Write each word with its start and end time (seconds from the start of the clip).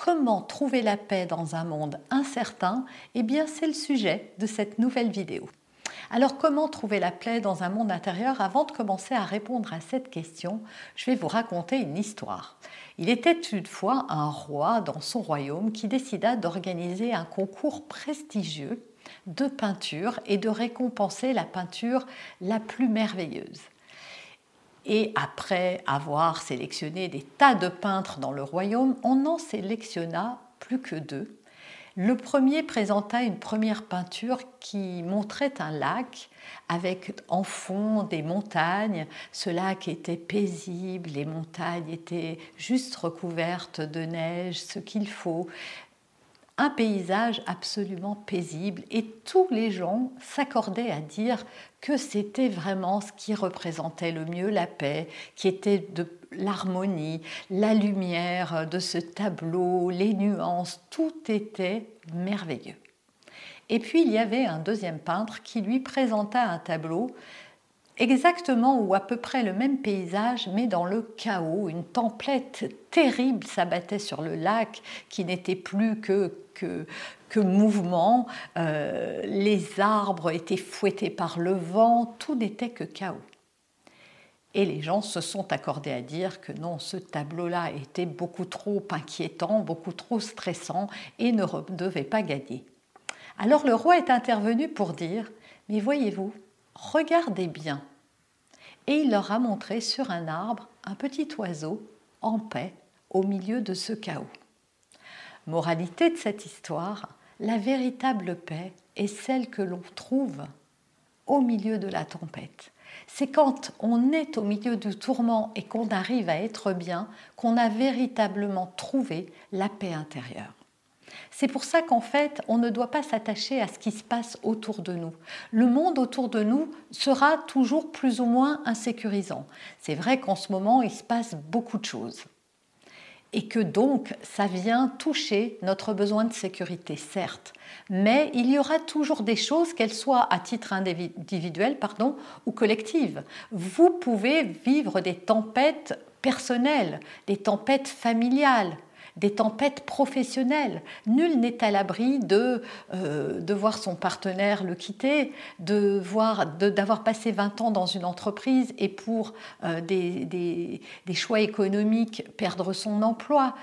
comment 0.00 0.40
trouver 0.40 0.80
la 0.80 0.96
paix 0.96 1.26
dans 1.26 1.54
un 1.54 1.64
monde 1.64 2.00
incertain 2.10 2.86
Eh 3.14 3.22
bien, 3.22 3.46
c'est 3.46 3.66
le 3.66 3.74
sujet 3.74 4.32
de 4.38 4.46
cette 4.46 4.78
nouvelle 4.78 5.10
vidéo. 5.10 5.48
Alors 6.10 6.38
comment 6.38 6.68
trouver 6.68 6.98
la 6.98 7.10
paix 7.10 7.40
dans 7.40 7.62
un 7.62 7.68
monde 7.68 7.92
intérieur 7.92 8.40
Avant 8.40 8.64
de 8.64 8.72
commencer 8.72 9.14
à 9.14 9.24
répondre 9.24 9.72
à 9.72 9.80
cette 9.80 10.10
question, 10.10 10.62
je 10.96 11.04
vais 11.04 11.16
vous 11.16 11.28
raconter 11.28 11.76
une 11.76 11.98
histoire. 11.98 12.56
Il 12.98 13.10
était 13.10 13.38
une 13.38 13.66
fois 13.66 14.06
un 14.08 14.30
roi 14.30 14.80
dans 14.80 15.00
son 15.00 15.20
royaume 15.20 15.70
qui 15.70 15.86
décida 15.86 16.34
d'organiser 16.34 17.12
un 17.12 17.24
concours 17.24 17.86
prestigieux 17.86 18.82
de 19.26 19.48
peinture 19.48 20.18
et 20.24 20.38
de 20.38 20.48
récompenser 20.48 21.32
la 21.32 21.44
peinture 21.44 22.06
la 22.40 22.58
plus 22.58 22.88
merveilleuse. 22.88 23.60
Et 24.86 25.12
après 25.14 25.82
avoir 25.86 26.40
sélectionné 26.40 27.08
des 27.08 27.22
tas 27.22 27.54
de 27.54 27.68
peintres 27.68 28.18
dans 28.18 28.32
le 28.32 28.42
royaume, 28.42 28.96
on 29.02 29.16
n'en 29.16 29.38
sélectionna 29.38 30.38
plus 30.58 30.80
que 30.80 30.96
deux 30.96 31.40
le 31.96 32.16
premier 32.16 32.62
présenta 32.62 33.22
une 33.22 33.38
première 33.38 33.82
peinture 33.82 34.38
qui 34.60 35.02
montrait 35.02 35.52
un 35.60 35.72
lac 35.72 36.30
avec 36.68 37.12
en 37.28 37.42
fond 37.42 38.04
des 38.04 38.22
montagnes. 38.22 39.06
Ce 39.32 39.50
lac 39.50 39.88
était 39.88 40.16
paisible, 40.16 41.10
les 41.10 41.24
montagnes 41.24 41.90
étaient 41.90 42.38
juste 42.56 42.94
recouvertes 42.96 43.80
de 43.80 44.00
neige, 44.00 44.60
ce 44.60 44.78
qu'il 44.78 45.08
faut 45.08 45.48
un 46.60 46.68
paysage 46.68 47.40
absolument 47.46 48.14
paisible 48.14 48.82
et 48.90 49.06
tous 49.24 49.46
les 49.50 49.70
gens 49.70 50.12
s'accordaient 50.20 50.90
à 50.90 51.00
dire 51.00 51.46
que 51.80 51.96
c'était 51.96 52.50
vraiment 52.50 53.00
ce 53.00 53.12
qui 53.16 53.34
représentait 53.34 54.12
le 54.12 54.26
mieux 54.26 54.50
la 54.50 54.66
paix, 54.66 55.08
qui 55.36 55.48
était 55.48 55.78
de 55.78 56.06
l'harmonie, 56.32 57.22
la 57.48 57.72
lumière 57.72 58.66
de 58.68 58.78
ce 58.78 58.98
tableau, 58.98 59.88
les 59.88 60.12
nuances, 60.12 60.82
tout 60.90 61.14
était 61.28 61.86
merveilleux. 62.12 62.76
Et 63.70 63.78
puis 63.78 64.02
il 64.02 64.12
y 64.12 64.18
avait 64.18 64.44
un 64.44 64.58
deuxième 64.58 64.98
peintre 64.98 65.42
qui 65.42 65.62
lui 65.62 65.80
présenta 65.80 66.42
un 66.42 66.58
tableau 66.58 67.06
exactement 68.00 68.80
ou 68.80 68.94
à 68.94 69.00
peu 69.00 69.16
près 69.16 69.42
le 69.42 69.52
même 69.52 69.78
paysage, 69.78 70.48
mais 70.52 70.66
dans 70.66 70.84
le 70.84 71.02
chaos. 71.16 71.68
Une 71.68 71.84
tempête 71.84 72.74
terrible 72.90 73.46
s'abattait 73.46 73.98
sur 73.98 74.22
le 74.22 74.34
lac 74.34 74.82
qui 75.08 75.24
n'était 75.24 75.54
plus 75.54 76.00
que, 76.00 76.34
que, 76.54 77.40
mouvement. 77.40 78.26
Euh, 78.56 79.20
les 79.24 79.80
arbres 79.80 80.30
étaient 80.30 80.56
fouettés 80.56 81.10
par 81.10 81.38
le 81.38 81.52
vent, 81.52 82.16
tout 82.18 82.34
n'était 82.34 82.70
que 82.70 82.84
chaos. 82.84 83.20
Et 84.52 84.64
les 84.64 84.82
gens 84.82 85.00
se 85.00 85.20
sont 85.20 85.52
accordés 85.52 85.92
à 85.92 86.00
dire 86.00 86.40
que 86.40 86.50
non, 86.52 86.80
ce 86.80 86.96
tableau-là 86.96 87.70
était 87.70 88.06
beaucoup 88.06 88.44
trop 88.44 88.82
inquiétant, 88.90 89.60
beaucoup 89.60 89.92
trop 89.92 90.18
stressant 90.18 90.88
et 91.20 91.30
ne 91.30 91.44
devait 91.70 92.02
pas 92.02 92.22
gagner. 92.22 92.64
Alors 93.38 93.64
le 93.64 93.74
roi 93.74 93.96
est 93.96 94.10
intervenu 94.10 94.68
pour 94.68 94.92
dire, 94.92 95.30
mais 95.68 95.78
voyez-vous, 95.78 96.34
regardez 96.74 97.46
bien, 97.46 97.80
et 98.86 98.94
il 98.94 99.10
leur 99.10 99.32
a 99.32 99.38
montré 99.38 99.80
sur 99.80 100.10
un 100.10 100.28
arbre 100.28 100.68
un 100.84 100.94
petit 100.94 101.28
oiseau 101.38 101.82
en 102.22 102.38
paix 102.38 102.74
au 103.10 103.22
milieu 103.22 103.60
de 103.60 103.74
ce 103.74 103.92
chaos. 103.92 104.26
Moralité 105.46 106.10
de 106.10 106.16
cette 106.16 106.46
histoire, 106.46 107.08
la 107.40 107.58
véritable 107.58 108.36
paix 108.36 108.72
est 108.96 109.06
celle 109.06 109.48
que 109.48 109.62
l'on 109.62 109.82
trouve 109.94 110.44
au 111.26 111.40
milieu 111.40 111.78
de 111.78 111.88
la 111.88 112.04
tempête. 112.04 112.72
C'est 113.06 113.28
quand 113.28 113.72
on 113.78 114.12
est 114.12 114.36
au 114.36 114.42
milieu 114.42 114.76
du 114.76 114.96
tourment 114.96 115.52
et 115.54 115.62
qu'on 115.62 115.88
arrive 115.88 116.28
à 116.28 116.36
être 116.36 116.72
bien 116.72 117.08
qu'on 117.36 117.56
a 117.56 117.68
véritablement 117.68 118.72
trouvé 118.76 119.32
la 119.52 119.68
paix 119.68 119.94
intérieure. 119.94 120.54
C'est 121.30 121.48
pour 121.48 121.64
ça 121.64 121.82
qu'en 121.82 122.00
fait, 122.00 122.40
on 122.48 122.58
ne 122.58 122.70
doit 122.70 122.90
pas 122.90 123.02
s'attacher 123.02 123.60
à 123.60 123.68
ce 123.68 123.78
qui 123.78 123.90
se 123.90 124.02
passe 124.02 124.38
autour 124.42 124.82
de 124.82 124.92
nous. 124.92 125.12
Le 125.52 125.66
monde 125.66 125.98
autour 125.98 126.28
de 126.28 126.42
nous 126.42 126.70
sera 126.90 127.38
toujours 127.46 127.92
plus 127.92 128.20
ou 128.20 128.26
moins 128.26 128.60
insécurisant. 128.64 129.46
C'est 129.78 129.94
vrai 129.94 130.20
qu'en 130.20 130.36
ce 130.36 130.52
moment, 130.52 130.82
il 130.82 130.90
se 130.90 131.02
passe 131.02 131.34
beaucoup 131.34 131.78
de 131.78 131.84
choses. 131.84 132.24
Et 133.32 133.46
que 133.46 133.60
donc, 133.60 134.12
ça 134.22 134.46
vient 134.46 134.88
toucher 134.98 135.56
notre 135.62 135.94
besoin 135.94 136.24
de 136.24 136.32
sécurité, 136.32 136.96
certes. 136.96 137.52
Mais 137.88 138.30
il 138.34 138.50
y 138.50 138.58
aura 138.58 138.80
toujours 138.80 139.22
des 139.22 139.36
choses, 139.36 139.72
qu'elles 139.72 139.92
soient 139.92 140.26
à 140.32 140.40
titre 140.40 140.72
individuel 140.72 141.78
pardon, 141.78 142.16
ou 142.46 142.50
collective. 142.50 143.22
Vous 143.52 143.90
pouvez 143.90 144.42
vivre 144.42 145.00
des 145.00 145.14
tempêtes 145.14 145.96
personnelles, 146.22 146.98
des 147.28 147.36
tempêtes 147.36 147.88
familiales, 147.88 148.76
des 149.20 149.34
tempêtes 149.34 149.84
professionnelles. 149.84 150.82
Nul 151.06 151.38
n'est 151.38 151.62
à 151.62 151.70
l'abri 151.70 152.18
de, 152.18 152.62
euh, 152.94 153.40
de 153.40 153.54
voir 153.54 153.78
son 153.78 153.94
partenaire 153.94 154.64
le 154.64 154.74
quitter, 154.74 155.32
de 155.58 156.00
voir, 156.02 156.46
d'avoir 156.46 157.04
passé 157.04 157.30
20 157.30 157.60
ans 157.60 157.70
dans 157.70 157.86
une 157.86 158.04
entreprise 158.04 158.72
et 158.78 158.88
pour 158.88 159.34
euh, 159.62 159.80
des, 159.80 160.24
des, 160.24 160.80
des 161.06 161.14
choix 161.14 161.40
économiques 161.40 162.24
perdre 162.36 162.72
son 162.72 163.02
emploi. 163.02 163.54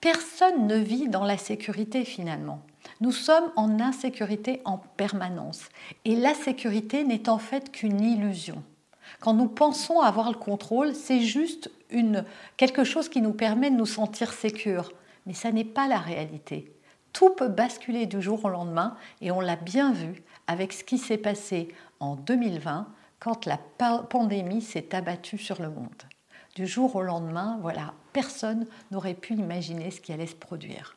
Personne 0.00 0.66
ne 0.66 0.76
vit 0.76 1.08
dans 1.08 1.24
la 1.24 1.38
sécurité 1.38 2.04
finalement. 2.04 2.60
Nous 3.00 3.12
sommes 3.12 3.50
en 3.56 3.80
insécurité 3.80 4.60
en 4.64 4.78
permanence. 4.78 5.62
Et 6.04 6.16
la 6.16 6.34
sécurité 6.34 7.04
n'est 7.04 7.28
en 7.28 7.38
fait 7.38 7.72
qu'une 7.72 8.00
illusion. 8.00 8.62
Quand 9.20 9.34
nous 9.34 9.48
pensons 9.48 10.00
avoir 10.00 10.30
le 10.30 10.36
contrôle, 10.36 10.94
c'est 10.94 11.20
juste 11.20 11.70
une, 11.92 12.24
quelque 12.56 12.84
chose 12.84 13.08
qui 13.08 13.20
nous 13.20 13.32
permet 13.32 13.70
de 13.70 13.76
nous 13.76 13.86
sentir 13.86 14.32
sécures. 14.32 14.92
Mais 15.26 15.34
ça 15.34 15.52
n'est 15.52 15.64
pas 15.64 15.88
la 15.88 15.98
réalité. 15.98 16.72
Tout 17.12 17.30
peut 17.30 17.48
basculer 17.48 18.06
du 18.06 18.22
jour 18.22 18.44
au 18.44 18.48
lendemain 18.48 18.96
et 19.20 19.30
on 19.30 19.40
l'a 19.40 19.56
bien 19.56 19.92
vu 19.92 20.22
avec 20.46 20.72
ce 20.72 20.84
qui 20.84 20.98
s'est 20.98 21.18
passé 21.18 21.68
en 21.98 22.16
2020 22.16 22.86
quand 23.18 23.46
la 23.46 23.58
pandémie 24.08 24.62
s'est 24.62 24.94
abattue 24.94 25.38
sur 25.38 25.60
le 25.60 25.68
monde. 25.68 26.02
Du 26.54 26.66
jour 26.66 26.96
au 26.96 27.02
lendemain, 27.02 27.58
voilà, 27.62 27.94
personne 28.12 28.66
n'aurait 28.90 29.14
pu 29.14 29.34
imaginer 29.34 29.90
ce 29.90 30.00
qui 30.00 30.12
allait 30.12 30.26
se 30.26 30.34
produire. 30.34 30.96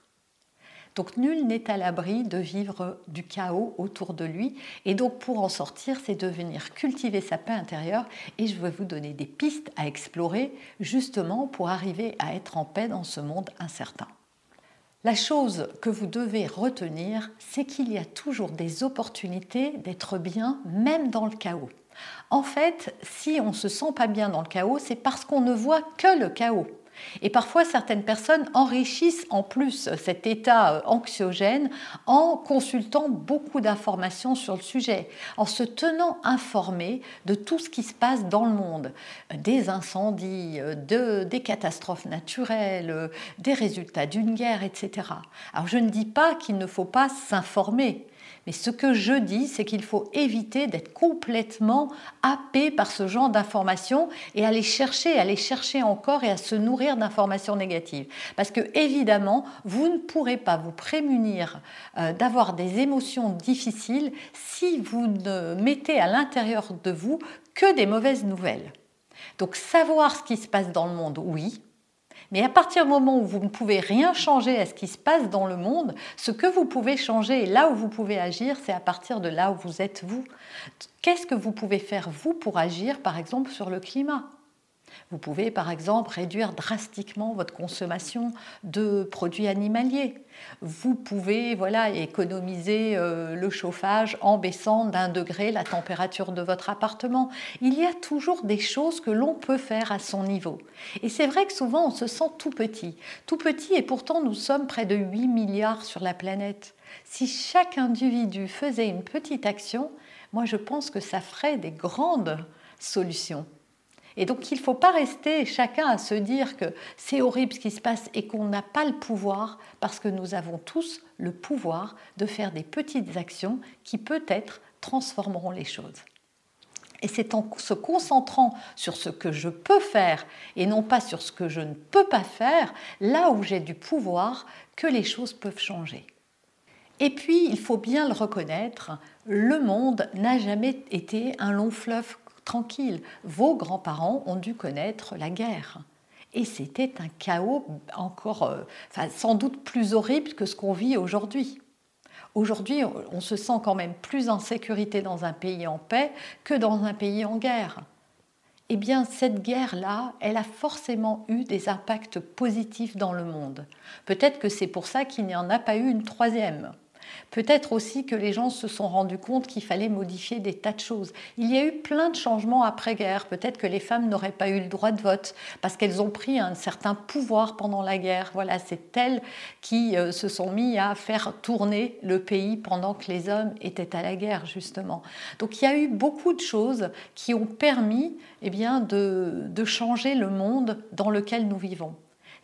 Donc 0.96 1.18
nul 1.18 1.48
n'est 1.48 1.70
à 1.72 1.78
l'abri 1.78 2.24
de 2.24 2.38
vivre 2.38 2.98
du 3.08 3.24
chaos 3.24 3.74
autour 3.78 4.14
de 4.14 4.26
lui. 4.26 4.56
Et 4.86 4.94
donc 4.94 5.20
pour 5.20 5.40
en 5.40 5.50
sortir, 5.50 5.98
c'est 6.04 6.16
de 6.16 6.28
venir 6.28 6.74
cultiver 6.74 7.22
sa 7.22 7.38
paix 7.38 7.54
intérieure. 7.54 8.06
Et 8.38 8.48
je 8.48 8.60
vais 8.60 8.70
vous 8.70 8.86
donner 8.86 9.14
des 9.14 9.26
pistes 9.26 9.72
à 9.76 9.88
explorer 9.88 10.54
justement 10.80 11.48
pour 11.48 11.70
arriver 11.70 12.16
à 12.20 12.36
être 12.36 12.58
en 12.58 12.66
paix 12.66 12.88
dans 12.88 13.04
ce 13.04 13.20
monde 13.20 13.50
incertain. 13.60 14.08
La 15.04 15.16
chose 15.16 15.68
que 15.82 15.90
vous 15.90 16.08
devez 16.08 16.48
retenir, 16.48 17.30
c'est 17.38 17.66
qu'il 17.66 17.92
y 17.92 17.98
a 17.98 18.06
toujours 18.06 18.52
des 18.52 18.84
opportunités 18.84 19.72
d'être 19.84 20.18
bien, 20.18 20.60
même 20.66 21.10
dans 21.10 21.26
le 21.26 21.36
chaos. 21.36 21.70
En 22.30 22.42
fait, 22.42 22.96
si 23.02 23.40
on 23.42 23.48
ne 23.48 23.54
se 23.54 23.68
sent 23.68 23.92
pas 23.96 24.08
bien 24.08 24.30
dans 24.30 24.42
le 24.42 24.48
chaos, 24.48 24.80
c'est 24.80 24.96
parce 24.96 25.26
qu'on 25.26 25.42
ne 25.42 25.54
voit 25.54 25.82
que 25.98 26.18
le 26.18 26.30
chaos. 26.30 26.68
Et 27.22 27.30
parfois, 27.30 27.66
certaines 27.66 28.04
personnes 28.04 28.50
enrichissent 28.54 29.26
en 29.30 29.44
plus 29.44 29.90
cet 29.96 30.28
état 30.28 30.76
euh, 30.76 30.82
anxiogène 30.86 31.70
en 32.06 32.38
consultant 32.38 33.10
beaucoup 33.10 33.62
d'informations 33.62 34.36
sur 34.36 34.56
le 34.56 34.62
sujet, 34.62 35.10
en 35.38 35.46
se 35.46 35.64
tenant 35.64 36.18
informés 36.24 37.02
de 37.26 37.36
tout 37.36 37.60
ce 37.60 37.70
qui 37.70 37.84
se 37.84 37.94
passe 37.94 38.26
dans 38.26 38.46
le 38.46 38.54
monde, 38.54 38.92
des 39.34 39.70
incendies, 39.70 40.60
de, 40.60 41.24
des 41.24 41.42
catastrophes 41.42 42.06
naturelles, 42.06 43.10
des 43.40 43.54
résultats 43.54 44.06
d'une 44.06 44.36
guerre, 44.36 44.64
etc. 44.64 45.08
Alors 45.54 45.68
je 45.68 45.78
ne 45.78 45.90
dis 45.90 46.06
pas 46.06 46.36
qu'il 46.36 46.58
ne 46.58 46.68
faut 46.68 46.86
pas 46.86 47.10
s'informer, 47.10 48.06
Mais 48.46 48.52
ce 48.52 48.70
que 48.70 48.94
je 48.94 49.14
dis, 49.14 49.48
c'est 49.48 49.64
qu'il 49.64 49.84
faut 49.84 50.10
éviter 50.14 50.68
d'être 50.68 50.94
complètement 50.94 51.90
happé 52.22 52.72
par 52.72 52.92
ce 52.92 53.08
genre 53.08 53.30
d'informations 53.30 54.10
et 54.36 54.46
aller 54.46 54.62
chercher, 54.62 55.18
aller 55.18 55.38
chercher 55.38 55.82
encore 55.82 56.24
et 56.24 56.30
à 56.30 56.38
se 56.38 56.56
nourrir 56.56 56.98
d'informations 56.98 57.56
négatives. 57.56 58.08
Parce 58.36 58.52
que 58.52 58.62
évidemment, 58.78 59.46
vous 59.64 59.88
ne 59.88 59.98
pourrez 59.98 60.38
pas 60.38 60.58
vous 60.58 60.72
prémunir 60.72 61.62
euh, 61.98 62.12
d'avoir 62.12 62.54
des 62.54 62.80
émotions 62.80 63.30
difficiles 63.30 64.12
si 64.34 64.80
vous 64.80 65.08
ne 65.08 65.56
mettez 65.56 66.00
à 66.00 66.08
l'intérieur 66.08 66.68
de 66.84 66.92
vous 66.92 67.20
que 67.54 67.74
des 67.76 67.86
mauvaises 67.86 68.26
nouvelles. 68.26 68.74
Donc 69.38 69.56
savoir 69.56 70.16
ce 70.16 70.24
qui 70.24 70.38
se 70.38 70.48
passe 70.48 70.72
dans 70.72 70.88
le 70.88 70.94
monde, 70.94 71.20
oui, 71.24 71.62
mais 72.34 72.42
à 72.42 72.50
partir 72.50 72.86
du 72.86 72.90
moment 72.90 73.20
où 73.20 73.26
vous 73.26 73.38
ne 73.38 73.48
pouvez 73.48 73.80
rien 73.80 74.12
changer 74.14 74.58
à 74.58 74.66
ce 74.66 74.74
qui 74.74 74.88
se 74.88 74.98
passe 74.98 75.30
dans 75.30 75.46
le 75.46 75.56
monde, 75.56 75.94
ce 76.18 76.32
que 76.32 76.48
vous 76.48 76.66
pouvez 76.66 76.98
changer 76.98 77.44
et 77.44 77.46
là 77.46 77.70
où 77.70 77.76
vous 77.76 77.90
pouvez 77.90 78.20
agir, 78.20 78.58
c'est 78.66 78.74
à 78.74 78.80
partir 78.80 79.22
de 79.22 79.30
là 79.30 79.52
où 79.52 79.56
vous 79.56 79.84
êtes 79.84 80.04
vous. 80.04 80.24
Qu'est-ce 81.04 81.28
que 81.28 81.36
vous 81.36 81.52
pouvez 81.52 81.78
faire 81.78 82.10
vous 82.10 82.34
pour 82.34 82.58
agir, 82.58 83.02
par 83.02 83.20
exemple, 83.20 83.52
sur 83.52 83.70
le 83.70 83.80
climat? 83.80 84.24
Vous 85.12 85.18
pouvez 85.18 85.52
par 85.52 85.70
exemple 85.70 86.12
réduire 86.12 86.54
drastiquement 86.54 87.34
votre 87.34 87.54
consommation 87.54 88.32
de 88.64 89.04
produits 89.04 89.48
animaliers. 89.48 90.16
Vous 90.62 90.96
pouvez 90.96 91.56
voilà, 91.56 91.90
économiser 91.90 92.96
euh, 92.96 93.36
le 93.36 93.50
chauffage 93.50 94.18
en 94.22 94.38
baissant 94.38 94.86
d'un 94.86 95.10
degré 95.10 95.52
la 95.52 95.64
température 95.64 96.32
de 96.32 96.42
votre 96.42 96.70
appartement. 96.70 97.30
Il 97.62 97.74
y 97.78 97.86
a 97.86 97.94
toujours 97.94 98.44
des 98.44 98.60
choses 98.60 99.02
que 99.02 99.12
l'on 99.12 99.36
peut 99.36 99.58
faire 99.58 99.92
à 99.92 100.00
son 100.00 100.24
niveau. 100.24 100.58
Et 101.02 101.10
c'est 101.10 101.28
vrai 101.28 101.46
que 101.46 101.54
souvent 101.54 101.88
on 101.88 101.92
se 101.92 102.08
sent 102.08 102.32
tout 102.38 102.50
petit. 102.50 102.98
Tout 103.26 103.38
petit 103.38 103.74
et 103.76 103.82
pourtant 103.82 104.24
nous 104.24 104.34
sommes 104.34 104.68
près 104.68 104.86
de 104.86 104.96
8 104.96 105.28
milliards 105.28 105.86
sur 105.86 106.02
la 106.02 106.14
planète. 106.14 106.76
Si 107.04 107.28
chaque 107.28 107.78
individu 107.78 108.48
faisait 108.48 108.88
une 108.88 109.04
petite 109.04 109.46
action, 109.46 109.92
moi 110.32 110.46
je 110.46 110.58
pense 110.58 110.90
que 110.90 111.00
ça 111.00 111.22
ferait 111.22 111.58
des 111.58 111.72
grandes 111.72 112.38
solutions. 112.80 113.46
Et 114.18 114.26
donc 114.26 114.52
il 114.52 114.58
ne 114.58 114.64
faut 114.64 114.74
pas 114.74 114.92
rester 114.92 115.46
chacun 115.46 115.88
à 115.88 115.98
se 115.98 116.16
dire 116.16 116.58
que 116.58 116.74
c'est 116.98 117.22
horrible 117.22 117.54
ce 117.54 117.60
qui 117.60 117.72
se 117.72 117.82
passe 117.82 118.10
et 118.14 118.28
qu'on 118.28 118.46
n'a 118.46 118.62
pas 118.62 118.86
le 118.86 118.94
pouvoir, 118.94 119.60
parce 119.80 120.00
que 120.00 120.08
nous 120.08 120.36
avons 120.36 120.58
tous 120.58 121.02
le 121.18 121.32
pouvoir 121.32 121.96
de 122.18 122.26
faire 122.26 122.52
des 122.52 122.64
petites 122.64 123.18
actions 123.18 123.60
qui 123.84 123.98
peut-être 123.98 124.62
transformeront 124.82 125.52
les 125.52 125.66
choses. 125.66 126.04
Et 127.02 127.10
c'est 127.10 127.34
en 127.34 127.50
se 127.58 127.74
concentrant 127.74 128.54
sur 128.78 128.96
ce 128.96 129.10
que 129.10 129.32
je 129.32 129.50
peux 129.50 129.82
faire 129.82 130.26
et 130.56 130.66
non 130.66 130.82
pas 130.82 131.02
sur 131.02 131.22
ce 131.22 131.34
que 131.34 131.50
je 131.50 131.60
ne 131.60 131.74
peux 131.74 132.06
pas 132.06 132.24
faire, 132.24 132.74
là 133.02 133.30
où 133.30 133.44
j'ai 133.44 133.60
du 133.60 133.74
pouvoir, 133.74 134.46
que 134.78 134.88
les 134.88 135.04
choses 135.04 135.34
peuvent 135.34 135.60
changer. 135.60 136.08
Et 137.02 137.10
puis, 137.10 137.50
il 137.50 137.60
faut 137.60 137.78
bien 137.78 138.08
le 138.08 138.14
reconnaître, 138.14 138.98
le 139.26 139.60
monde 139.60 140.10
n'a 140.14 140.38
jamais 140.38 140.86
été 140.92 141.34
un 141.40 141.52
long 141.52 141.72
fleuve 141.72 142.16
tranquille. 142.46 143.02
Vos 143.24 143.56
grands-parents 143.56 144.24
ont 144.26 144.36
dû 144.36 144.56
connaître 144.56 145.16
la 145.18 145.30
guerre. 145.30 145.80
Et 146.34 146.46
c'était 146.46 146.94
un 147.00 147.08
chaos 147.20 147.66
encore, 147.96 148.44
euh, 148.44 148.64
sans 149.10 149.36
doute 149.36 149.64
plus 149.64 149.94
horrible 149.94 150.34
que 150.34 150.46
ce 150.46 150.56
qu'on 150.56 150.74
vit 150.74 150.98
aujourd'hui. 150.98 151.60
Aujourd'hui, 152.36 152.84
on 153.12 153.22
se 153.22 153.36
sent 153.36 153.60
quand 153.64 153.76
même 153.76 153.94
plus 153.94 154.30
en 154.30 154.40
sécurité 154.40 155.04
dans 155.04 155.26
un 155.26 155.34
pays 155.34 155.68
en 155.68 155.78
paix 155.78 156.12
que 156.44 156.56
dans 156.56 156.84
un 156.84 156.96
pays 156.96 157.26
en 157.26 157.38
guerre. 157.38 157.82
Eh 158.70 158.76
bien, 158.76 159.06
cette 159.06 159.44
guerre-là, 159.44 160.14
elle 160.20 160.38
a 160.38 160.44
forcément 160.44 161.26
eu 161.28 161.44
des 161.44 161.70
impacts 161.70 162.20
positifs 162.20 162.98
dans 162.98 163.14
le 163.14 163.24
monde. 163.24 163.68
Peut-être 164.06 164.40
que 164.40 164.50
c'est 164.50 164.68
pour 164.68 164.88
ça 164.88 165.06
qu'il 165.06 165.28
n'y 165.28 165.36
en 165.36 165.50
a 165.52 165.60
pas 165.60 165.76
eu 165.76 165.88
une 165.88 166.04
troisième. 166.04 166.72
Peut-être 167.32 167.72
aussi 167.72 168.06
que 168.06 168.16
les 168.16 168.34
gens 168.34 168.50
se 168.50 168.68
sont 168.68 168.88
rendus 168.88 169.18
compte 169.18 169.48
qu'il 169.48 169.64
fallait 169.64 169.90
modifier 169.90 170.40
des 170.40 170.54
tas 170.54 170.72
de 170.72 170.80
choses. 170.80 171.14
Il 171.38 171.52
y 171.54 171.58
a 171.58 171.66
eu 171.66 171.72
plein 171.72 172.10
de 172.10 172.16
changements 172.16 172.64
après-guerre. 172.64 173.26
Peut-être 173.26 173.58
que 173.58 173.68
les 173.68 173.80
femmes 173.80 174.10
n'auraient 174.10 174.32
pas 174.32 174.50
eu 174.50 174.60
le 174.60 174.68
droit 174.68 174.92
de 174.92 175.02
vote 175.02 175.36
parce 175.62 175.78
qu'elles 175.78 176.02
ont 176.02 176.10
pris 176.10 176.40
un 176.40 176.56
certain 176.56 176.96
pouvoir 176.96 177.58
pendant 177.58 177.82
la 177.82 177.98
guerre. 177.98 178.32
Voilà, 178.34 178.60
c'est 178.60 178.96
elles 178.98 179.22
qui 179.62 179.98
euh, 179.98 180.12
se 180.12 180.28
sont 180.28 180.52
mis 180.52 180.78
à 180.78 180.96
faire 180.96 181.34
tourner 181.42 181.98
le 182.04 182.20
pays 182.20 182.58
pendant 182.58 182.94
que 182.94 183.12
les 183.12 183.30
hommes 183.30 183.54
étaient 183.62 183.96
à 183.96 184.02
la 184.02 184.16
guerre, 184.16 184.46
justement. 184.46 185.02
Donc 185.40 185.62
il 185.62 185.66
y 185.66 185.68
a 185.68 185.78
eu 185.78 185.88
beaucoup 185.88 186.34
de 186.34 186.42
choses 186.42 186.90
qui 187.16 187.34
ont 187.34 187.46
permis 187.46 188.18
eh 188.42 188.50
bien, 188.50 188.80
de, 188.80 189.44
de 189.48 189.66
changer 189.66 190.16
le 190.16 190.30
monde 190.30 190.84
dans 190.92 191.10
lequel 191.10 191.48
nous 191.48 191.58
vivons 191.58 191.96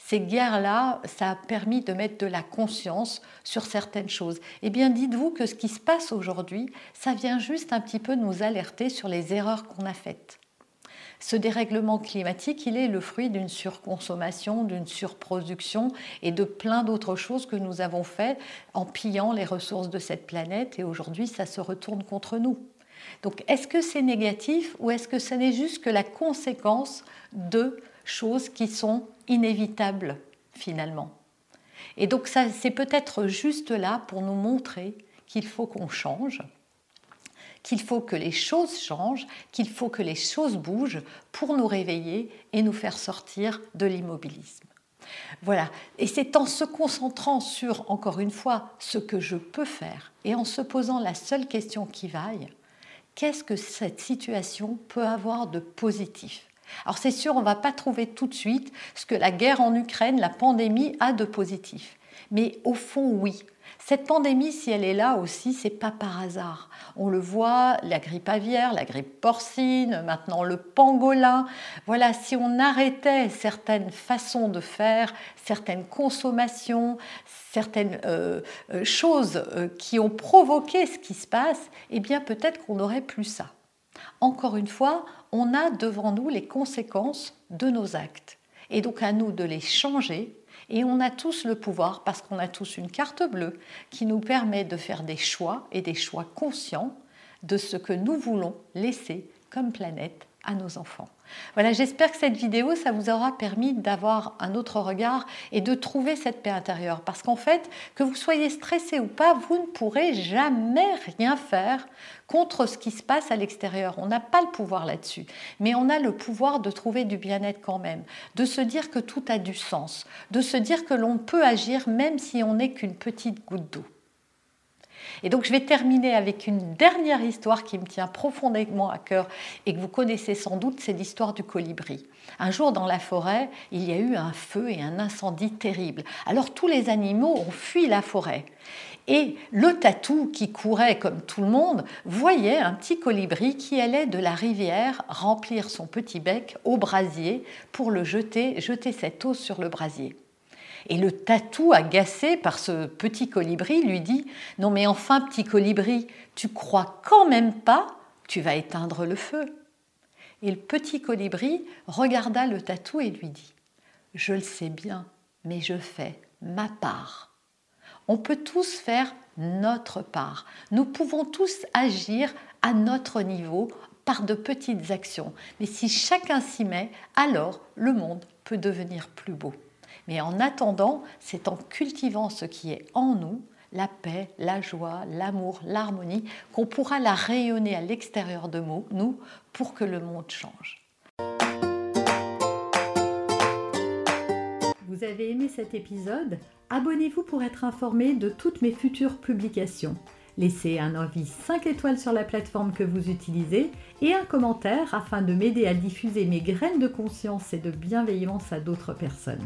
ces 0.02 0.22
guerres-là, 0.22 1.02
ça 1.04 1.32
a 1.32 1.36
permis 1.36 1.82
de 1.82 1.94
mettre 1.94 2.18
de 2.18 2.26
la 2.26 2.42
conscience 2.42 3.22
sur 3.44 3.66
certaines 3.66 4.10
choses. 4.10 4.40
Eh 4.64 4.70
bien, 4.70 4.90
dites-vous 4.90 5.30
que 5.30 5.46
ce 5.46 5.56
qui 5.56 5.68
se 5.68 5.80
passe 5.80 6.14
aujourd'hui, 6.14 6.72
ça 6.94 7.14
vient 7.14 7.38
juste 7.38 7.74
un 7.74 7.82
petit 7.82 8.00
peu 8.00 8.16
nous 8.16 8.42
alerter 8.42 8.90
sur 8.90 9.10
les 9.10 9.34
erreurs 9.34 9.68
qu'on 9.68 9.86
a 9.86 9.94
faites. 9.94 10.40
Ce 11.20 11.36
dérèglement 11.36 12.00
climatique, 12.00 12.66
il 12.66 12.78
est 12.78 12.88
le 12.88 13.02
fruit 13.02 13.30
d'une 13.30 13.50
surconsommation, 13.50 14.64
d'une 14.64 14.88
surproduction 14.88 15.90
et 16.22 16.32
de 16.32 16.46
plein 16.46 16.84
d'autres 16.84 17.18
choses 17.18 17.46
que 17.46 17.58
nous 17.58 17.82
avons 17.82 18.04
fait 18.04 18.38
en 18.74 18.86
pillant 18.86 19.34
les 19.34 19.44
ressources 19.44 19.90
de 19.90 20.00
cette 20.00 20.26
planète 20.26 20.80
et 20.80 20.84
aujourd'hui 20.86 21.28
ça 21.28 21.46
se 21.46 21.60
retourne 21.60 22.06
contre 22.06 22.38
nous. 22.38 22.58
Donc 23.22 23.44
est-ce 23.50 23.68
que 23.68 23.82
c'est 23.82 24.02
négatif 24.02 24.78
ou 24.80 24.92
est-ce 24.92 25.10
que 25.10 25.20
ce 25.20 25.34
n'est 25.34 25.52
juste 25.52 25.84
que 25.84 25.90
la 25.90 26.04
conséquence 26.04 27.04
de 27.34 27.82
choses 28.06 28.50
qui 28.50 28.68
sont 28.68 29.08
inévitables 29.28 30.18
finalement. 30.54 31.12
Et 31.98 32.08
donc 32.08 32.28
ça, 32.28 32.50
c'est 32.50 32.72
peut-être 32.72 33.28
juste 33.28 33.72
là 33.72 34.04
pour 34.08 34.22
nous 34.22 34.36
montrer 34.36 34.98
qu'il 35.28 35.46
faut 35.46 35.68
qu'on 35.68 35.90
change, 35.90 36.42
qu'il 37.64 37.82
faut 37.82 38.02
que 38.02 38.16
les 38.16 38.32
choses 38.32 38.80
changent, 38.80 39.28
qu'il 39.52 39.70
faut 39.70 39.90
que 39.90 40.02
les 40.02 40.16
choses 40.16 40.58
bougent 40.58 41.02
pour 41.32 41.56
nous 41.56 41.68
réveiller 41.68 42.32
et 42.54 42.62
nous 42.62 42.74
faire 42.74 42.98
sortir 42.98 43.62
de 43.76 43.86
l'immobilisme. 43.86 44.66
Voilà, 45.42 45.70
et 45.98 46.08
c'est 46.08 46.36
en 46.36 46.46
se 46.46 46.64
concentrant 46.64 47.40
sur, 47.40 47.90
encore 47.90 48.20
une 48.20 48.32
fois, 48.32 48.74
ce 48.80 48.98
que 48.98 49.20
je 49.20 49.38
peux 49.38 49.66
faire 49.66 50.12
et 50.24 50.36
en 50.36 50.46
se 50.46 50.62
posant 50.62 51.00
la 51.00 51.14
seule 51.14 51.48
question 51.48 51.86
qui 51.86 52.08
vaille, 52.08 52.50
qu'est-ce 53.16 53.44
que 53.44 53.56
cette 53.56 54.00
situation 54.00 54.78
peut 54.88 55.06
avoir 55.06 55.48
de 55.48 55.60
positif 55.60 56.49
alors 56.86 56.98
c'est 56.98 57.12
sûr, 57.12 57.36
on 57.36 57.40
ne 57.40 57.46
va 57.46 57.56
pas 57.56 57.72
trouver 57.72 58.08
tout 58.08 58.28
de 58.28 58.34
suite 58.34 58.72
ce 58.96 59.06
que 59.06 59.16
la 59.16 59.32
guerre 59.32 59.62
en 59.62 59.74
Ukraine, 59.76 60.20
la 60.20 60.30
pandémie 60.30 60.96
a 61.00 61.14
de 61.14 61.26
positif. 61.26 61.98
Mais 62.32 62.60
au 62.64 62.74
fond, 62.74 63.12
oui. 63.14 63.44
Cette 63.78 64.06
pandémie, 64.06 64.52
si 64.52 64.70
elle 64.70 64.84
est 64.84 64.94
là 64.94 65.16
aussi, 65.16 65.54
c'est 65.54 65.70
pas 65.70 65.90
par 65.90 66.22
hasard. 66.22 66.70
On 66.96 67.08
le 67.08 67.20
voit, 67.20 67.78
la 67.82 67.98
grippe 68.00 68.30
aviaire, 68.30 68.74
la 68.74 68.86
grippe 68.86 69.20
porcine, 69.20 70.04
maintenant 70.06 70.44
le 70.44 70.58
pangolin. 70.58 71.48
Voilà, 71.88 72.14
si 72.14 72.36
on 72.36 72.60
arrêtait 72.60 73.30
certaines 73.30 73.90
façons 73.90 74.48
de 74.48 74.60
faire, 74.60 75.14
certaines 75.44 75.86
consommations, 75.86 76.98
certaines 77.52 78.00
euh, 78.06 78.42
euh, 78.74 78.84
choses 78.84 79.44
euh, 79.56 79.68
qui 79.80 79.98
ont 79.98 80.10
provoqué 80.10 80.86
ce 80.86 81.00
qui 81.00 81.14
se 81.14 81.26
passe, 81.26 81.72
eh 81.90 82.00
bien 82.00 82.22
peut-être 82.22 82.64
qu'on 82.66 82.76
n'aurait 82.76 83.02
plus 83.02 83.24
ça. 83.24 83.48
Encore 84.22 84.58
une 84.58 84.68
fois, 84.68 85.06
on 85.32 85.54
a 85.54 85.70
devant 85.70 86.12
nous 86.12 86.30
les 86.30 86.46
conséquences 86.46 87.36
de 87.50 87.70
nos 87.70 87.96
actes. 87.96 88.38
Et 88.70 88.82
donc 88.82 89.02
à 89.04 89.12
nous 89.14 89.32
de 89.32 89.44
les 89.44 89.60
changer. 89.60 90.36
Et 90.70 90.84
on 90.84 91.00
a 91.00 91.10
tous 91.10 91.46
le 91.46 91.56
pouvoir, 91.56 92.04
parce 92.04 92.22
qu'on 92.22 92.38
a 92.38 92.48
tous 92.48 92.78
une 92.78 92.92
carte 92.92 93.24
bleue, 93.24 93.60
qui 93.90 94.06
nous 94.06 94.20
permet 94.20 94.64
de 94.64 94.78
faire 94.78 95.04
des 95.04 95.18
choix 95.18 95.68
et 95.72 95.82
des 95.82 95.96
choix 95.96 96.26
conscients 96.36 96.96
de 97.42 97.58
ce 97.58 97.78
que 97.78 97.94
nous 97.94 98.18
voulons 98.18 98.56
laisser 98.76 99.30
comme 99.50 99.72
planète 99.72 100.29
à 100.44 100.54
nos 100.54 100.78
enfants. 100.78 101.10
Voilà, 101.54 101.74
j'espère 101.74 102.12
que 102.12 102.18
cette 102.18 102.38
vidéo, 102.38 102.76
ça 102.76 102.92
vous 102.92 103.10
aura 103.10 103.38
permis 103.38 103.74
d'avoir 103.74 104.36
un 104.40 104.56
autre 104.56 104.80
regard 104.80 105.26
et 105.52 105.62
de 105.62 105.74
trouver 105.74 106.16
cette 106.16 106.42
paix 106.42 106.50
intérieure. 106.50 107.02
Parce 107.02 107.22
qu'en 107.22 107.36
fait, 107.36 107.70
que 107.96 108.04
vous 108.04 108.16
soyez 108.16 108.50
stressé 108.50 109.00
ou 109.00 109.08
pas, 109.08 109.34
vous 109.34 109.58
ne 109.58 109.68
pourrez 109.68 110.14
jamais 110.14 110.96
rien 111.18 111.36
faire 111.36 111.88
contre 112.28 112.66
ce 112.66 112.78
qui 112.78 112.92
se 112.92 113.04
passe 113.04 113.32
à 113.32 113.36
l'extérieur. 113.36 113.96
On 113.98 114.08
n'a 114.08 114.20
pas 114.20 114.42
le 114.42 114.52
pouvoir 114.52 114.86
là-dessus. 114.86 115.26
Mais 115.60 115.76
on 115.76 115.90
a 115.90 116.00
le 116.00 116.14
pouvoir 116.14 116.60
de 116.60 116.72
trouver 116.72 117.06
du 117.06 117.18
bien-être 117.18 117.62
quand 117.62 117.80
même, 117.80 118.04
de 118.36 118.46
se 118.46 118.62
dire 118.62 118.90
que 118.90 119.00
tout 119.00 119.24
a 119.28 119.38
du 119.38 119.54
sens, 119.54 120.06
de 120.32 120.42
se 120.42 120.58
dire 120.58 120.86
que 120.86 120.94
l'on 120.94 121.18
peut 121.18 121.44
agir 121.44 121.88
même 121.88 122.18
si 122.18 122.44
on 122.44 122.56
n'est 122.56 122.72
qu'une 122.72 122.96
petite 122.96 123.46
goutte 123.46 123.74
d'eau. 123.74 123.86
Et 125.24 125.30
donc 125.30 125.46
je 125.46 125.52
vais 125.52 125.62
terminer 125.62 126.14
avec 126.14 126.48
une 126.48 126.76
dernière 126.76 127.22
histoire 127.22 127.64
qui 127.64 127.78
me 127.78 127.86
tient 127.86 128.08
profondément 128.08 128.90
à 128.90 128.98
cœur 128.98 129.28
et 129.66 129.74
que 129.74 129.80
vous 129.80 129.88
connaissez 129.88 130.36
sans 130.36 130.58
doute, 130.58 130.80
c'est 130.80 130.94
l'histoire 130.94 131.34
du 131.34 131.44
colibri. 131.44 132.06
Un 132.40 132.52
jour 132.52 132.72
dans 132.72 132.86
la 132.86 133.00
forêt, 133.00 133.50
il 133.72 133.84
y 133.84 133.92
a 133.92 133.98
eu 133.98 134.16
un 134.16 134.34
feu 134.34 134.70
et 134.70 134.82
un 134.82 135.00
incendie 135.00 135.52
terrible. 135.52 136.04
Alors 136.26 136.54
tous 136.54 136.68
les 136.68 136.90
animaux 136.90 137.36
ont 137.38 137.52
fui 137.52 137.88
la 137.88 138.02
forêt. 138.02 138.46
Et 139.08 139.36
le 139.52 139.80
tatou, 139.80 140.30
qui 140.32 140.52
courait 140.52 141.00
comme 141.00 141.22
tout 141.22 141.42
le 141.42 141.48
monde, 141.48 141.84
voyait 142.06 142.60
un 142.60 142.74
petit 142.74 143.00
colibri 143.00 143.58
qui 143.58 143.82
allait 143.82 144.06
de 144.06 144.20
la 144.20 144.36
rivière 144.36 145.04
remplir 145.08 145.72
son 145.72 145.88
petit 145.88 146.20
bec 146.20 146.58
au 146.64 146.78
brasier 146.78 147.44
pour 147.72 147.90
le 147.90 148.04
jeter, 148.04 148.62
jeter 148.62 148.92
cette 148.92 149.26
eau 149.26 149.34
sur 149.34 149.60
le 149.60 149.70
brasier. 149.70 150.16
Et 150.88 150.98
le 150.98 151.12
tatou, 151.12 151.74
agacé 151.74 152.38
par 152.38 152.60
ce 152.60 152.86
petit 152.86 153.30
colibri, 153.30 153.84
lui 153.84 154.02
dit 154.02 154.26
Non, 154.58 154.70
mais 154.70 154.88
enfin, 154.88 155.22
petit 155.22 155.44
colibri, 155.44 156.08
tu 156.36 156.50
crois 156.50 157.02
quand 157.06 157.28
même 157.28 157.54
pas 157.54 157.88
que 158.24 158.30
tu 158.30 158.42
vas 158.42 158.56
éteindre 158.56 159.06
le 159.06 159.16
feu 159.16 159.54
Et 160.42 160.52
le 160.52 160.58
petit 160.58 161.02
colibri 161.02 161.66
regarda 161.88 162.46
le 162.46 162.62
tatou 162.62 163.02
et 163.02 163.10
lui 163.10 163.30
dit 163.30 163.54
Je 164.14 164.34
le 164.34 164.42
sais 164.42 164.70
bien, 164.70 165.06
mais 165.44 165.62
je 165.62 165.78
fais 165.78 166.20
ma 166.42 166.68
part. 166.68 167.32
On 168.08 168.18
peut 168.18 168.38
tous 168.38 168.74
faire 168.74 169.14
notre 169.38 170.02
part. 170.02 170.46
Nous 170.72 170.86
pouvons 170.86 171.26
tous 171.26 171.66
agir 171.74 172.34
à 172.62 172.74
notre 172.74 173.22
niveau 173.22 173.70
par 174.06 174.24
de 174.24 174.34
petites 174.34 174.92
actions. 174.92 175.34
Mais 175.60 175.66
si 175.66 175.88
chacun 175.88 176.42
s'y 176.42 176.66
met, 176.66 176.92
alors 177.16 177.62
le 177.76 177.94
monde 177.94 178.26
peut 178.44 178.58
devenir 178.58 179.08
plus 179.10 179.34
beau. 179.34 179.54
Mais 180.08 180.22
en 180.22 180.40
attendant, 180.40 181.04
c'est 181.20 181.48
en 181.48 181.56
cultivant 181.56 182.30
ce 182.30 182.46
qui 182.46 182.72
est 182.72 182.86
en 182.94 183.16
nous, 183.16 183.42
la 183.72 183.88
paix, 183.88 184.30
la 184.38 184.62
joie, 184.62 185.04
l'amour, 185.12 185.60
l'harmonie, 185.66 186.24
qu'on 186.54 186.66
pourra 186.66 187.00
la 187.00 187.14
rayonner 187.14 187.76
à 187.76 187.82
l'extérieur 187.82 188.50
de 188.50 188.60
nous 188.92 189.20
pour 189.54 189.74
que 189.74 189.84
le 189.84 190.00
monde 190.00 190.30
change. 190.30 190.84
Vous 194.88 195.04
avez 195.04 195.32
aimé 195.32 195.48
cet 195.48 195.74
épisode? 195.74 196.40
Abonnez-vous 196.70 197.24
pour 197.24 197.44
être 197.44 197.64
informé 197.64 198.16
de 198.16 198.30
toutes 198.30 198.62
mes 198.62 198.72
futures 198.72 199.18
publications. 199.18 199.96
Laissez 200.38 200.80
un 200.80 200.96
avis 200.96 201.26
5 201.26 201.68
étoiles 201.68 202.00
sur 202.00 202.14
la 202.14 202.24
plateforme 202.24 202.72
que 202.72 202.84
vous 202.84 203.10
utilisez 203.10 203.72
et 204.02 204.14
un 204.14 204.26
commentaire 204.26 204.94
afin 204.96 205.22
de 205.22 205.34
m'aider 205.34 205.68
à 205.68 205.74
diffuser 205.74 206.26
mes 206.26 206.42
graines 206.42 206.80
de 206.80 206.88
conscience 206.88 207.54
et 207.54 207.60
de 207.60 207.72
bienveillance 207.72 208.52
à 208.52 208.60
d'autres 208.60 208.94
personnes. 208.94 209.46